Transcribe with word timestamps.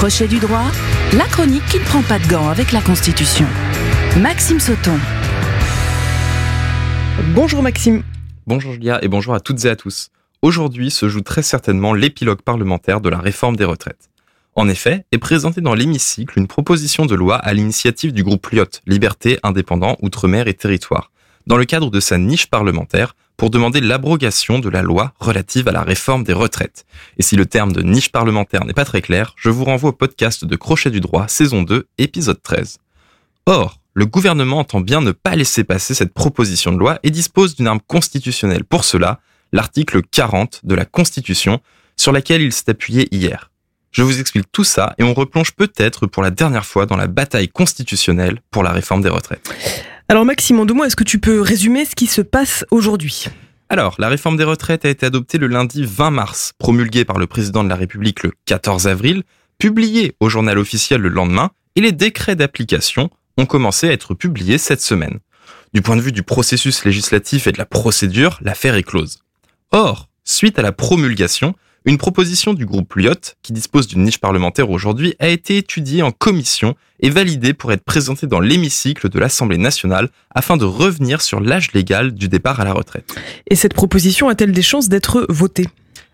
Crochet 0.00 0.28
du 0.28 0.38
droit, 0.38 0.64
la 1.12 1.26
chronique 1.26 1.66
qui 1.66 1.78
ne 1.78 1.84
prend 1.84 2.00
pas 2.00 2.18
de 2.18 2.26
gants 2.26 2.48
avec 2.48 2.72
la 2.72 2.80
Constitution. 2.80 3.44
Maxime 4.18 4.58
Sauton. 4.58 4.98
Bonjour 7.34 7.62
Maxime. 7.62 8.02
Bonjour 8.46 8.72
Julia 8.72 9.04
et 9.04 9.08
bonjour 9.08 9.34
à 9.34 9.40
toutes 9.40 9.62
et 9.66 9.68
à 9.68 9.76
tous. 9.76 10.08
Aujourd'hui 10.40 10.90
se 10.90 11.10
joue 11.10 11.20
très 11.20 11.42
certainement 11.42 11.92
l'épilogue 11.92 12.40
parlementaire 12.40 13.02
de 13.02 13.10
la 13.10 13.18
réforme 13.18 13.56
des 13.56 13.66
retraites. 13.66 14.08
En 14.54 14.70
effet, 14.70 15.04
est 15.12 15.18
présentée 15.18 15.60
dans 15.60 15.74
l'hémicycle 15.74 16.38
une 16.38 16.46
proposition 16.46 17.04
de 17.04 17.14
loi 17.14 17.36
à 17.36 17.52
l'initiative 17.52 18.14
du 18.14 18.24
groupe 18.24 18.48
Lyot, 18.52 18.80
Liberté, 18.86 19.38
Indépendant, 19.42 19.98
Outre-mer 20.00 20.48
et 20.48 20.54
Territoire, 20.54 21.10
dans 21.46 21.58
le 21.58 21.66
cadre 21.66 21.90
de 21.90 22.00
sa 22.00 22.16
niche 22.16 22.46
parlementaire 22.46 23.14
pour 23.40 23.48
demander 23.48 23.80
l'abrogation 23.80 24.58
de 24.58 24.68
la 24.68 24.82
loi 24.82 25.14
relative 25.18 25.66
à 25.66 25.72
la 25.72 25.82
réforme 25.82 26.24
des 26.24 26.34
retraites. 26.34 26.84
Et 27.16 27.22
si 27.22 27.36
le 27.36 27.46
terme 27.46 27.72
de 27.72 27.80
niche 27.80 28.12
parlementaire 28.12 28.66
n'est 28.66 28.74
pas 28.74 28.84
très 28.84 29.00
clair, 29.00 29.32
je 29.34 29.48
vous 29.48 29.64
renvoie 29.64 29.88
au 29.88 29.92
podcast 29.94 30.44
de 30.44 30.56
Crochet 30.56 30.90
du 30.90 31.00
droit, 31.00 31.26
saison 31.26 31.62
2, 31.62 31.86
épisode 31.96 32.42
13. 32.42 32.76
Or, 33.46 33.80
le 33.94 34.04
gouvernement 34.04 34.58
entend 34.58 34.82
bien 34.82 35.00
ne 35.00 35.12
pas 35.12 35.36
laisser 35.36 35.64
passer 35.64 35.94
cette 35.94 36.12
proposition 36.12 36.70
de 36.70 36.78
loi 36.78 36.98
et 37.02 37.10
dispose 37.10 37.56
d'une 37.56 37.66
arme 37.66 37.80
constitutionnelle. 37.86 38.64
Pour 38.64 38.84
cela, 38.84 39.20
l'article 39.52 40.02
40 40.02 40.60
de 40.64 40.74
la 40.74 40.84
Constitution, 40.84 41.60
sur 41.96 42.12
laquelle 42.12 42.42
il 42.42 42.52
s'est 42.52 42.68
appuyé 42.68 43.08
hier. 43.10 43.50
Je 43.90 44.02
vous 44.02 44.20
explique 44.20 44.52
tout 44.52 44.64
ça 44.64 44.94
et 44.98 45.02
on 45.02 45.14
replonge 45.14 45.52
peut-être 45.52 46.06
pour 46.06 46.22
la 46.22 46.30
dernière 46.30 46.66
fois 46.66 46.84
dans 46.84 46.98
la 46.98 47.06
bataille 47.06 47.48
constitutionnelle 47.48 48.42
pour 48.50 48.62
la 48.62 48.72
réforme 48.72 49.00
des 49.00 49.08
retraites. 49.08 49.50
Alors 50.10 50.24
Maxime, 50.24 50.56
mots, 50.56 50.84
est-ce 50.84 50.96
que 50.96 51.04
tu 51.04 51.20
peux 51.20 51.40
résumer 51.40 51.84
ce 51.84 51.94
qui 51.94 52.08
se 52.08 52.20
passe 52.20 52.64
aujourd'hui? 52.72 53.26
Alors, 53.68 53.94
la 54.00 54.08
réforme 54.08 54.36
des 54.36 54.42
retraites 54.42 54.84
a 54.84 54.88
été 54.88 55.06
adoptée 55.06 55.38
le 55.38 55.46
lundi 55.46 55.84
20 55.84 56.10
mars, 56.10 56.52
promulguée 56.58 57.04
par 57.04 57.16
le 57.16 57.28
président 57.28 57.62
de 57.62 57.68
la 57.68 57.76
République 57.76 58.24
le 58.24 58.32
14 58.46 58.88
avril, 58.88 59.22
publiée 59.58 60.16
au 60.18 60.28
journal 60.28 60.58
officiel 60.58 61.00
le 61.00 61.10
lendemain, 61.10 61.52
et 61.76 61.80
les 61.80 61.92
décrets 61.92 62.34
d'application 62.34 63.08
ont 63.36 63.46
commencé 63.46 63.88
à 63.88 63.92
être 63.92 64.14
publiés 64.14 64.58
cette 64.58 64.80
semaine. 64.80 65.20
Du 65.74 65.80
point 65.80 65.94
de 65.94 66.00
vue 66.00 66.10
du 66.10 66.24
processus 66.24 66.84
législatif 66.84 67.46
et 67.46 67.52
de 67.52 67.58
la 67.58 67.64
procédure, 67.64 68.36
l'affaire 68.42 68.74
est 68.74 68.82
close. 68.82 69.20
Or, 69.70 70.08
suite 70.24 70.58
à 70.58 70.62
la 70.62 70.72
promulgation, 70.72 71.54
une 71.84 71.98
proposition 71.98 72.52
du 72.52 72.66
groupe 72.66 72.94
Lyot, 72.94 73.34
qui 73.42 73.52
dispose 73.52 73.86
d'une 73.86 74.04
niche 74.04 74.18
parlementaire 74.18 74.70
aujourd'hui, 74.70 75.14
a 75.18 75.28
été 75.28 75.56
étudiée 75.56 76.02
en 76.02 76.10
commission 76.10 76.74
et 77.00 77.08
validée 77.08 77.54
pour 77.54 77.72
être 77.72 77.84
présentée 77.84 78.26
dans 78.26 78.40
l'hémicycle 78.40 79.08
de 79.08 79.18
l'Assemblée 79.18 79.56
nationale 79.56 80.10
afin 80.34 80.56
de 80.56 80.64
revenir 80.64 81.22
sur 81.22 81.40
l'âge 81.40 81.72
légal 81.72 82.12
du 82.12 82.28
départ 82.28 82.60
à 82.60 82.64
la 82.64 82.72
retraite. 82.72 83.14
Et 83.48 83.56
cette 83.56 83.74
proposition 83.74 84.28
a-t-elle 84.28 84.52
des 84.52 84.62
chances 84.62 84.88
d'être 84.88 85.26
votée? 85.30 85.68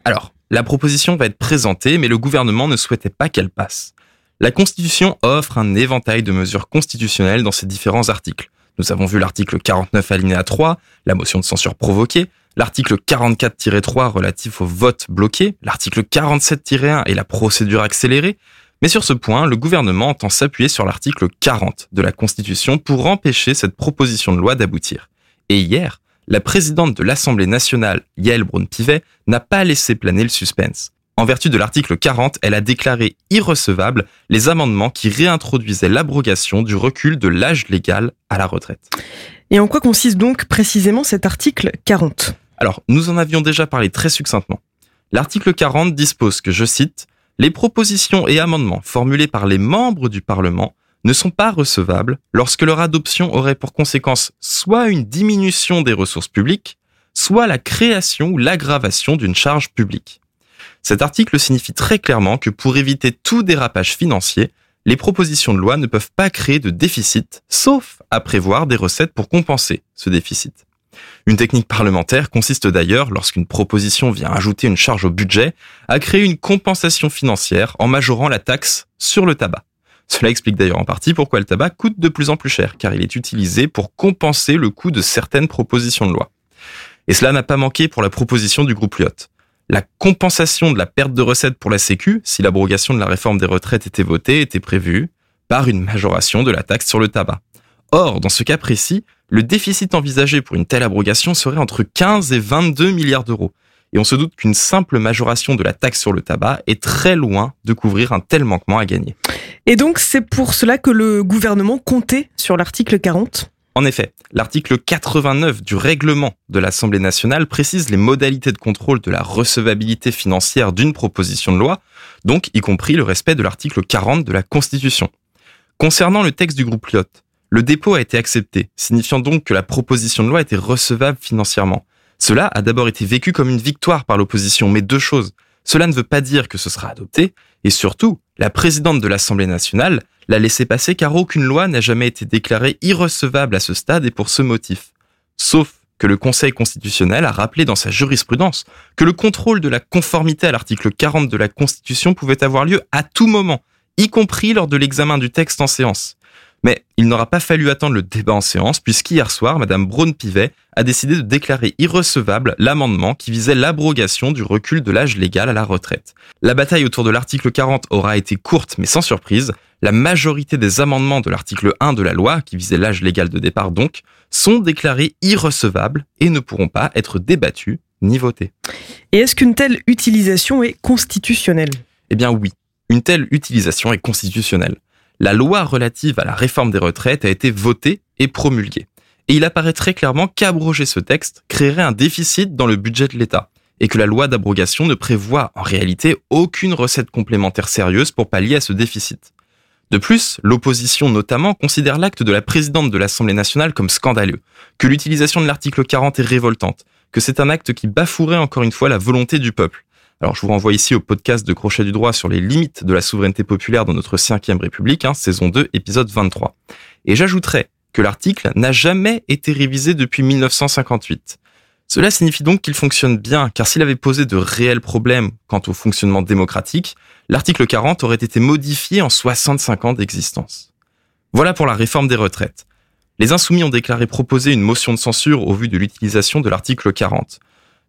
Alors, 0.05 0.33
la 0.51 0.63
proposition 0.63 1.17
va 1.17 1.27
être 1.27 1.39
présentée, 1.39 1.99
mais 1.99 2.07
le 2.07 2.19
gouvernement 2.19 2.69
ne 2.69 2.77
souhaitait 2.77 3.11
pas 3.11 3.29
qu'elle 3.29 3.51
passe. 3.51 3.95
La 4.39 4.53
Constitution 4.53 5.19
offre 5.23 5.59
un 5.59 5.75
éventail 5.75 6.23
de 6.23 6.31
mesures 6.31 6.69
constitutionnelles 6.69 7.43
dans 7.43 7.53
ses 7.53 7.67
différents 7.67 8.09
articles. 8.09 8.51
Nous 8.79 8.93
avons 8.93 9.07
vu 9.07 9.19
l'article 9.19 9.59
49 9.59 10.13
alinéa 10.13 10.43
3, 10.43 10.79
la 11.07 11.15
motion 11.15 11.39
de 11.39 11.45
censure 11.45 11.75
provoquée, 11.75 12.27
l'article 12.57 12.97
44-3 12.97 14.09
relatif 14.09 14.61
au 14.61 14.67
vote 14.67 15.07
bloqué, 15.09 15.57
l'article 15.63 16.03
47-1 16.03 17.05
et 17.07 17.15
la 17.15 17.25
procédure 17.25 17.83
accélérée. 17.83 18.39
Mais 18.83 18.89
sur 18.89 19.05
ce 19.05 19.15
point, 19.15 19.47
le 19.47 19.57
gouvernement 19.57 20.11
entend 20.11 20.29
s'appuyer 20.29 20.69
sur 20.69 20.85
l'article 20.85 21.29
40 21.41 21.89
de 21.93 22.03
la 22.03 22.13
Constitution 22.13 22.77
pour 22.77 23.07
empêcher 23.07 23.55
cette 23.55 23.77
proposition 23.77 24.35
de 24.35 24.41
loi 24.41 24.55
d'aboutir. 24.55 25.09
Et 25.49 25.61
hier, 25.61 26.01
la 26.29 26.41
présidente 26.41 26.95
de 26.95 27.03
l'Assemblée 27.03 27.47
nationale, 27.47 28.03
Yael 28.17 28.45
Braun-Pivet, 28.45 29.03
n'a 29.27 29.41
pas 29.41 29.65
laissé 29.65 29.95
planer 29.95 30.23
le 30.23 30.29
suspense. 30.29 30.93
En 31.19 31.25
vertu 31.25 31.49
de 31.49 31.57
l'article 31.57 31.97
40, 31.97 32.39
elle 32.43 32.55
a 32.55 32.61
déclaré 32.61 33.17
irrecevables 33.31 34.07
les 34.29 34.49
amendements 34.49 34.91
qui 34.91 35.09
réintroduisaient 35.09 35.89
l'abrogation 35.89 36.63
du 36.63 36.77
recul 36.77 37.19
de 37.19 37.29
l'âge 37.29 37.69
légal 37.69 38.13
à 38.29 38.37
la 38.37 38.47
retraite. 38.47 38.91
Et 39.51 39.59
en 39.59 39.67
quoi 39.67 39.81
consiste 39.81 40.19
donc 40.19 40.45
précisément 40.45 41.05
cet 41.05 41.25
article 41.25 41.71
40 41.85 42.37
alors, 42.59 42.83
nous 42.89 43.11
en 43.11 43.19
avions 43.19 43.41
déjà 43.41 43.67
parlé 43.67 43.91
très 43.91 44.09
succinctement. 44.09 44.61
L'article 45.13 45.53
40 45.53 45.95
dispose 45.95 46.41
que, 46.41 46.51
je 46.51 46.65
cite, 46.65 47.07
les 47.39 47.51
propositions 47.51 48.27
et 48.27 48.41
amendements 48.41 48.81
formulés 48.83 49.27
par 49.27 49.47
les 49.47 49.59
membres 49.59 50.09
du 50.09 50.23
Parlement 50.23 50.75
ne 51.05 51.13
sont 51.13 51.31
pas 51.31 51.53
recevables 51.53 52.19
lorsque 52.33 52.63
leur 52.63 52.81
adoption 52.81 53.33
aurait 53.35 53.55
pour 53.55 53.73
conséquence 53.73 54.33
soit 54.41 54.89
une 54.89 55.05
diminution 55.05 55.83
des 55.83 55.93
ressources 55.93 56.29
publiques, 56.29 56.79
soit 57.15 57.47
la 57.47 57.59
création 57.59 58.31
ou 58.31 58.39
l'aggravation 58.39 59.17
d'une 59.17 59.35
charge 59.35 59.71
publique. 59.71 60.21
Cet 60.83 61.03
article 61.03 61.39
signifie 61.39 61.73
très 61.73 61.99
clairement 61.99 62.39
que 62.39 62.51
pour 62.51 62.77
éviter 62.77 63.13
tout 63.13 63.43
dérapage 63.43 63.97
financier, 63.97 64.51
les 64.85 64.97
propositions 64.97 65.53
de 65.53 65.59
loi 65.59 65.77
ne 65.77 65.87
peuvent 65.87 66.11
pas 66.15 66.31
créer 66.31 66.61
de 66.61 66.71
déficit, 66.71 67.43
sauf 67.49 68.01
à 68.11 68.21
prévoir 68.21 68.67
des 68.67 68.77
recettes 68.77 69.13
pour 69.13 69.29
compenser 69.29 69.83
ce 69.95 70.11
déficit. 70.11 70.67
Une 71.27 71.37
technique 71.37 71.67
parlementaire 71.67 72.31
consiste 72.31 72.67
d'ailleurs, 72.69 73.11
lorsqu'une 73.11 73.47
proposition 73.47 74.13
vient 74.13 74.31
ajouter 74.31 74.69
une 74.69 74.77
charge 74.77 75.05
au 75.05 75.11
budget, 75.11 75.55
à 75.89 75.99
créer 75.99 76.25
une 76.25 76.39
compensation 76.39 77.11
financière 77.11 77.75
en 77.81 77.89
majorant 77.89 78.29
la 78.29 78.39
taxe 78.39 78.87
sur 78.99 79.27
le 79.27 79.35
tabac. 79.35 79.65
Cela 80.09 80.31
explique 80.31 80.55
d'ailleurs 80.55 80.79
en 80.79 80.85
partie 80.85 81.15
pourquoi 81.15 81.41
le 81.41 81.45
tabac 81.45 81.71
coûte 81.71 81.99
de 81.99 82.09
plus 82.09 82.31
en 82.31 82.37
plus 82.37 82.49
cher, 82.49 82.77
car 82.79 82.95
il 82.95 83.03
est 83.03 83.17
utilisé 83.17 83.67
pour 83.67 83.95
compenser 83.97 84.55
le 84.55 84.71
coût 84.71 84.93
de 84.93 85.03
certaines 85.03 85.49
propositions 85.49 86.07
de 86.07 86.13
loi. 86.13 86.31
Et 87.09 87.15
cela 87.15 87.33
n'a 87.33 87.43
pas 87.43 87.57
manqué 87.57 87.89
pour 87.89 88.03
la 88.03 88.11
proposition 88.11 88.65
du 88.65 88.75
groupe 88.75 88.97
Lyot. 88.97 89.29
La 89.69 89.83
compensation 89.99 90.73
de 90.73 90.79
la 90.79 90.87
perte 90.87 91.13
de 91.13 91.23
recettes 91.23 91.59
pour 91.59 91.73
la 91.73 91.79
Sécu, 91.79 92.21
si 92.23 92.41
l'abrogation 92.41 92.95
de 92.95 93.01
la 93.01 93.07
réforme 93.07 93.39
des 93.39 93.47
retraites 93.47 93.87
était 93.89 94.05
votée, 94.05 94.41
était 94.41 94.61
prévue 94.61 95.11
par 95.49 95.67
une 95.67 95.83
majoration 95.83 96.45
de 96.45 96.53
la 96.53 96.63
taxe 96.63 96.87
sur 96.87 97.01
le 97.01 97.09
tabac. 97.09 97.41
Or, 97.91 98.21
dans 98.21 98.29
ce 98.29 98.45
cas 98.45 98.59
précis, 98.59 99.05
le 99.29 99.43
déficit 99.43 99.97
envisagé 99.97 100.41
pour 100.41 100.55
une 100.55 100.67
telle 100.67 100.85
abrogation 100.85 101.35
serait 101.35 101.59
entre 101.59 101.83
15 101.83 102.33
et 102.33 102.39
22 102.39 102.93
milliards 102.93 103.25
d'euros. 103.25 103.53
Et 103.93 103.99
on 103.99 104.05
se 104.05 104.15
doute 104.15 104.37
qu'une 104.37 104.55
simple 104.55 105.01
majoration 105.01 105.57
de 105.57 105.65
la 105.65 105.73
taxe 105.73 106.01
sur 106.01 106.13
le 106.13 106.21
tabac 106.21 106.61
est 106.69 106.81
très 106.81 107.17
loin 107.17 107.53
de 107.65 107.73
couvrir 107.73 108.13
un 108.13 108.21
tel 108.21 108.45
manquement 108.45 108.79
à 108.79 108.87
gagner. 108.87 109.17
Et 109.67 109.75
donc 109.75 109.99
c'est 109.99 110.21
pour 110.21 110.55
cela 110.55 110.79
que 110.79 110.91
le 110.91 111.25
gouvernement 111.25 111.79
comptait 111.79 112.31
sur 112.37 112.57
l'article 112.57 113.01
40 113.01 113.51
en 113.77 113.85
effet, 113.85 114.15
l'article 114.33 114.79
89 114.79 115.63
du 115.63 115.77
règlement 115.77 116.33
de 116.49 116.59
l'Assemblée 116.59 116.99
nationale 116.99 117.47
précise 117.47 117.91
les 117.91 117.99
modalités 117.99 118.51
de 118.51 118.57
contrôle 118.57 119.03
de 119.03 119.11
la 119.11 119.21
recevabilité 119.21 120.13
financière 120.13 120.73
d'une 120.73 120.95
proposition 120.95 121.53
de 121.53 121.59
loi, 121.59 121.83
donc 122.25 122.49
y 122.55 122.61
compris 122.61 122.95
le 122.95 123.03
respect 123.03 123.35
de 123.35 123.43
l'article 123.43 123.85
40 123.85 124.25
de 124.25 124.33
la 124.33 124.43
Constitution. 124.43 125.11
Concernant 125.77 126.23
le 126.23 126.33
texte 126.33 126.57
du 126.57 126.65
groupe 126.65 126.87
Lyot, 126.87 127.05
le 127.51 127.63
dépôt 127.63 127.97
a 127.97 128.01
été 128.01 128.17
accepté, 128.17 128.71
signifiant 128.77 129.21
donc 129.21 129.45
que 129.45 129.53
la 129.53 129.63
proposition 129.63 130.25
de 130.25 130.31
loi 130.31 130.41
était 130.41 130.57
recevable 130.57 131.19
financièrement. 131.21 131.85
Cela 132.19 132.47
a 132.47 132.63
d'abord 132.63 132.89
été 132.89 133.05
vécu 133.05 133.33
comme 133.33 133.51
une 133.51 133.59
victoire 133.59 134.07
par 134.07 134.17
l'opposition, 134.17 134.71
mais 134.71 134.81
deux 134.81 134.99
choses. 134.99 135.35
Cela 135.65 135.87
ne 135.87 135.93
veut 135.93 136.03
pas 136.03 136.23
dire 136.23 136.49
que 136.49 136.57
ce 136.57 136.71
sera 136.71 136.89
adopté, 136.89 137.35
et 137.63 137.71
surtout, 137.71 138.21
la 138.39 138.49
présidente 138.49 139.03
de 139.03 139.09
l'Assemblée 139.09 139.47
nationale 139.47 140.03
l'a 140.29 140.39
laissé 140.39 140.67
passer 140.67 140.95
car 140.95 141.15
aucune 141.15 141.45
loi 141.45 141.69
n'a 141.69 141.81
jamais 141.81 142.09
été 142.09 142.25
déclarée 142.25 142.79
irrecevable 142.83 143.57
à 143.57 143.61
ce 143.61 143.75
stade 143.75 144.05
et 144.05 144.11
pour 144.11 144.29
ce 144.29 144.43
motif. 144.43 144.93
Sauf 145.37 145.75
que 145.99 146.07
le 146.07 146.17
Conseil 146.17 146.53
constitutionnel 146.53 147.25
a 147.25 147.33
rappelé 147.33 147.65
dans 147.65 147.77
sa 147.77 147.91
jurisprudence 147.91 148.65
que 148.97 149.05
le 149.05 149.13
contrôle 149.13 149.61
de 149.61 149.69
la 149.69 149.81
conformité 149.81 150.47
à 150.47 150.53
l'article 150.53 150.91
40 150.91 151.29
de 151.29 151.37
la 151.37 151.49
Constitution 151.49 152.15
pouvait 152.15 152.45
avoir 152.45 152.65
lieu 152.65 152.83
à 152.93 153.03
tout 153.03 153.27
moment, 153.27 153.63
y 153.97 154.09
compris 154.09 154.53
lors 154.53 154.69
de 154.69 154.77
l'examen 154.77 155.19
du 155.19 155.31
texte 155.31 155.61
en 155.61 155.67
séance. 155.67 156.17
Mais 156.63 156.85
il 156.97 157.07
n'aura 157.07 157.27
pas 157.27 157.41
fallu 157.41 157.71
attendre 157.71 157.95
le 157.95 158.03
débat 158.03 158.33
en 158.33 158.41
séance, 158.41 158.81
puisqu'hier 158.81 159.31
soir, 159.31 159.59
Madame 159.59 159.87
Braun-Pivet 159.87 160.53
a 160.75 160.83
décidé 160.83 161.17
de 161.17 161.21
déclarer 161.21 161.75
irrecevable 161.79 162.55
l'amendement 162.59 163.15
qui 163.15 163.31
visait 163.31 163.55
l'abrogation 163.55 164.33
du 164.33 164.43
recul 164.43 164.83
de 164.83 164.91
l'âge 164.91 165.17
légal 165.17 165.49
à 165.49 165.53
la 165.53 165.65
retraite. 165.65 166.15
La 166.43 166.55
bataille 166.55 166.85
autour 166.85 167.05
de 167.05 167.11
l'article 167.11 167.53
40 167.53 167.85
aura 167.91 168.17
été 168.17 168.37
courte, 168.37 168.77
mais 168.79 168.87
sans 168.87 169.01
surprise. 169.01 169.53
La 169.83 169.93
majorité 169.93 170.57
des 170.57 170.81
amendements 170.81 171.21
de 171.21 171.31
l'article 171.31 171.75
1 171.81 171.93
de 171.93 172.03
la 172.03 172.15
loi, 172.15 172.41
qui 172.41 172.57
visait 172.57 172.79
l'âge 172.79 173.03
légal 173.03 173.29
de 173.29 173.39
départ 173.39 173.71
donc, 173.71 174.01
sont 174.31 174.59
déclarés 174.59 175.15
irrecevables 175.23 176.05
et 176.21 176.31
ne 176.31 176.41
pourront 176.41 176.69
pas 176.69 176.91
être 176.95 177.19
débattus 177.19 177.79
ni 178.03 178.19
votés. 178.19 178.53
Et 179.13 179.19
est-ce 179.19 179.35
qu'une 179.35 179.55
telle 179.55 179.81
utilisation 179.87 180.63
est 180.63 180.77
constitutionnelle? 180.81 181.71
Eh 182.11 182.17
bien 182.17 182.31
oui, 182.31 182.53
une 182.89 183.03
telle 183.03 183.29
utilisation 183.31 183.93
est 183.93 183.99
constitutionnelle 183.99 184.77
la 185.21 185.33
loi 185.33 185.65
relative 185.65 186.19
à 186.19 186.25
la 186.25 186.35
réforme 186.35 186.71
des 186.71 186.79
retraites 186.79 187.25
a 187.25 187.29
été 187.29 187.51
votée 187.51 188.01
et 188.19 188.29
promulguée. 188.29 188.87
Et 189.29 189.35
il 189.35 189.45
apparaît 189.45 189.73
très 189.73 189.95
clairement 189.95 190.29
qu'abroger 190.29 190.87
ce 190.87 191.01
texte 191.01 191.43
créerait 191.49 191.83
un 191.83 191.93
déficit 191.93 192.55
dans 192.55 192.67
le 192.67 192.77
budget 192.77 193.09
de 193.09 193.19
l'État 193.19 193.51
et 193.81 193.89
que 193.89 193.99
la 193.99 194.07
loi 194.07 194.29
d'abrogation 194.29 194.87
ne 194.87 194.95
prévoit 194.95 195.53
en 195.55 195.63
réalité 195.63 196.17
aucune 196.31 196.75
recette 196.75 197.11
complémentaire 197.11 197.69
sérieuse 197.69 198.13
pour 198.13 198.31
pallier 198.31 198.57
à 198.57 198.61
ce 198.61 198.73
déficit. 198.73 199.33
De 199.91 199.99
plus, 199.99 200.41
l'opposition 200.43 201.09
notamment 201.09 201.55
considère 201.55 201.99
l'acte 201.99 202.23
de 202.23 202.33
la 202.33 202.43
présidente 202.43 202.91
de 202.91 202.99
l'Assemblée 202.99 203.35
nationale 203.35 203.73
comme 203.73 203.89
scandaleux, 203.89 204.41
que 204.79 204.87
l'utilisation 204.87 205.41
de 205.41 205.47
l'article 205.47 205.85
40 205.85 206.19
est 206.19 206.25
révoltante, 206.25 206.85
que 207.13 207.21
c'est 207.21 207.39
un 207.39 207.51
acte 207.51 207.73
qui 207.73 207.87
bafouerait 207.87 208.37
encore 208.37 208.63
une 208.63 208.73
fois 208.73 208.89
la 208.89 208.99
volonté 208.99 209.39
du 209.39 209.53
peuple. 209.53 209.86
Alors 210.23 210.35
je 210.35 210.41
vous 210.41 210.49
renvoie 210.49 210.73
ici 210.73 210.95
au 210.95 211.01
podcast 211.01 211.47
de 211.47 211.53
Crochet 211.53 211.85
du 211.85 211.93
droit 211.93 212.15
sur 212.15 212.29
les 212.31 212.41
limites 212.41 212.85
de 212.85 212.95
la 212.95 213.03
souveraineté 213.03 213.45
populaire 213.45 213.85
dans 213.85 213.93
notre 213.93 214.17
5 214.17 214.47
République, 214.61 215.05
hein, 215.05 215.13
saison 215.13 215.51
2, 215.51 215.69
épisode 215.75 216.09
23. 216.09 216.57
Et 217.05 217.15
j'ajouterai 217.15 217.69
que 217.93 218.01
l'article 218.01 218.51
n'a 218.57 218.73
jamais 218.73 219.25
été 219.29 219.53
révisé 219.53 219.93
depuis 219.93 220.23
1958. 220.23 221.37
Cela 221.87 222.11
signifie 222.11 222.43
donc 222.43 222.63
qu'il 222.63 222.73
fonctionne 222.73 223.19
bien, 223.19 223.51
car 223.51 223.67
s'il 223.67 223.83
avait 223.83 223.95
posé 223.95 224.25
de 224.25 224.37
réels 224.37 224.81
problèmes 224.81 225.33
quant 225.49 225.61
au 225.67 225.75
fonctionnement 225.75 226.23
démocratique, 226.23 226.97
l'article 227.29 227.67
40 227.67 228.03
aurait 228.03 228.17
été 228.17 228.41
modifié 228.41 229.03
en 229.03 229.11
65 229.11 229.85
ans 229.85 229.93
d'existence. 229.93 230.73
Voilà 231.35 231.53
pour 231.53 231.67
la 231.67 231.75
réforme 231.75 232.09
des 232.09 232.17
retraites. 232.17 232.67
Les 233.19 233.33
insoumis 233.33 233.65
ont 233.65 233.69
déclaré 233.69 234.07
proposer 234.07 234.55
une 234.55 234.63
motion 234.63 234.95
de 234.95 234.99
censure 234.99 235.47
au 235.47 235.53
vu 235.53 235.69
de 235.69 235.77
l'utilisation 235.77 236.41
de 236.41 236.49
l'article 236.49 236.93
40. 236.93 237.39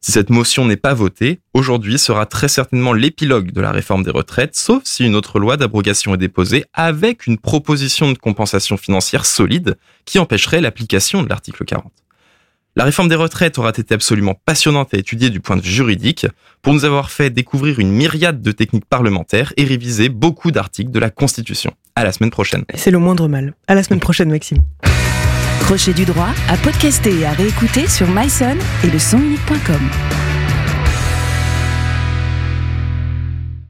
Si 0.07 0.13
cette 0.13 0.29
motion 0.29 0.63
n'est 0.63 0.77
pas 0.77 0.93
votée, 0.93 1.41
aujourd'hui 1.53 1.99
sera 1.99 2.25
très 2.25 2.47
certainement 2.47 2.93
l'épilogue 2.93 3.51
de 3.51 3.59
la 3.59 3.73
réforme 3.73 4.03
des 4.03 4.09
retraites, 4.09 4.55
sauf 4.55 4.83
si 4.85 5.05
une 5.05 5.15
autre 5.15 5.37
loi 5.37 5.57
d'abrogation 5.57 6.13
est 6.13 6.17
déposée 6.17 6.63
avec 6.73 7.27
une 7.27 7.37
proposition 7.37 8.09
de 8.13 8.17
compensation 8.17 8.77
financière 8.77 9.25
solide 9.25 9.75
qui 10.05 10.17
empêcherait 10.17 10.61
l'application 10.61 11.23
de 11.23 11.27
l'article 11.27 11.65
40. 11.65 11.91
La 12.77 12.85
réforme 12.85 13.09
des 13.09 13.15
retraites 13.15 13.57
aura 13.57 13.71
été 13.71 13.93
absolument 13.93 14.39
passionnante 14.45 14.93
à 14.93 14.97
étudier 14.97 15.29
du 15.29 15.41
point 15.41 15.57
de 15.57 15.61
vue 15.61 15.71
juridique 15.71 16.25
pour 16.61 16.73
nous 16.73 16.85
avoir 16.85 17.11
fait 17.11 17.29
découvrir 17.29 17.77
une 17.77 17.91
myriade 17.91 18.41
de 18.41 18.53
techniques 18.53 18.85
parlementaires 18.85 19.51
et 19.57 19.65
réviser 19.65 20.07
beaucoup 20.07 20.51
d'articles 20.51 20.91
de 20.91 20.99
la 20.99 21.09
Constitution. 21.09 21.73
À 21.97 22.05
la 22.05 22.13
semaine 22.13 22.31
prochaine. 22.31 22.63
C'est 22.75 22.91
le 22.91 22.99
moindre 22.99 23.27
mal. 23.27 23.55
À 23.67 23.75
la 23.75 23.83
semaine 23.83 23.99
prochaine, 23.99 24.29
Maxime. 24.29 24.59
Crochet 25.59 25.93
du 25.93 26.05
droit 26.05 26.29
à 26.47 26.57
podcaster 26.57 27.19
et 27.19 27.25
à 27.25 27.31
réécouter 27.31 27.87
sur 27.87 28.07
myson 28.09 28.57
et 28.83 28.87
le. 28.87 30.26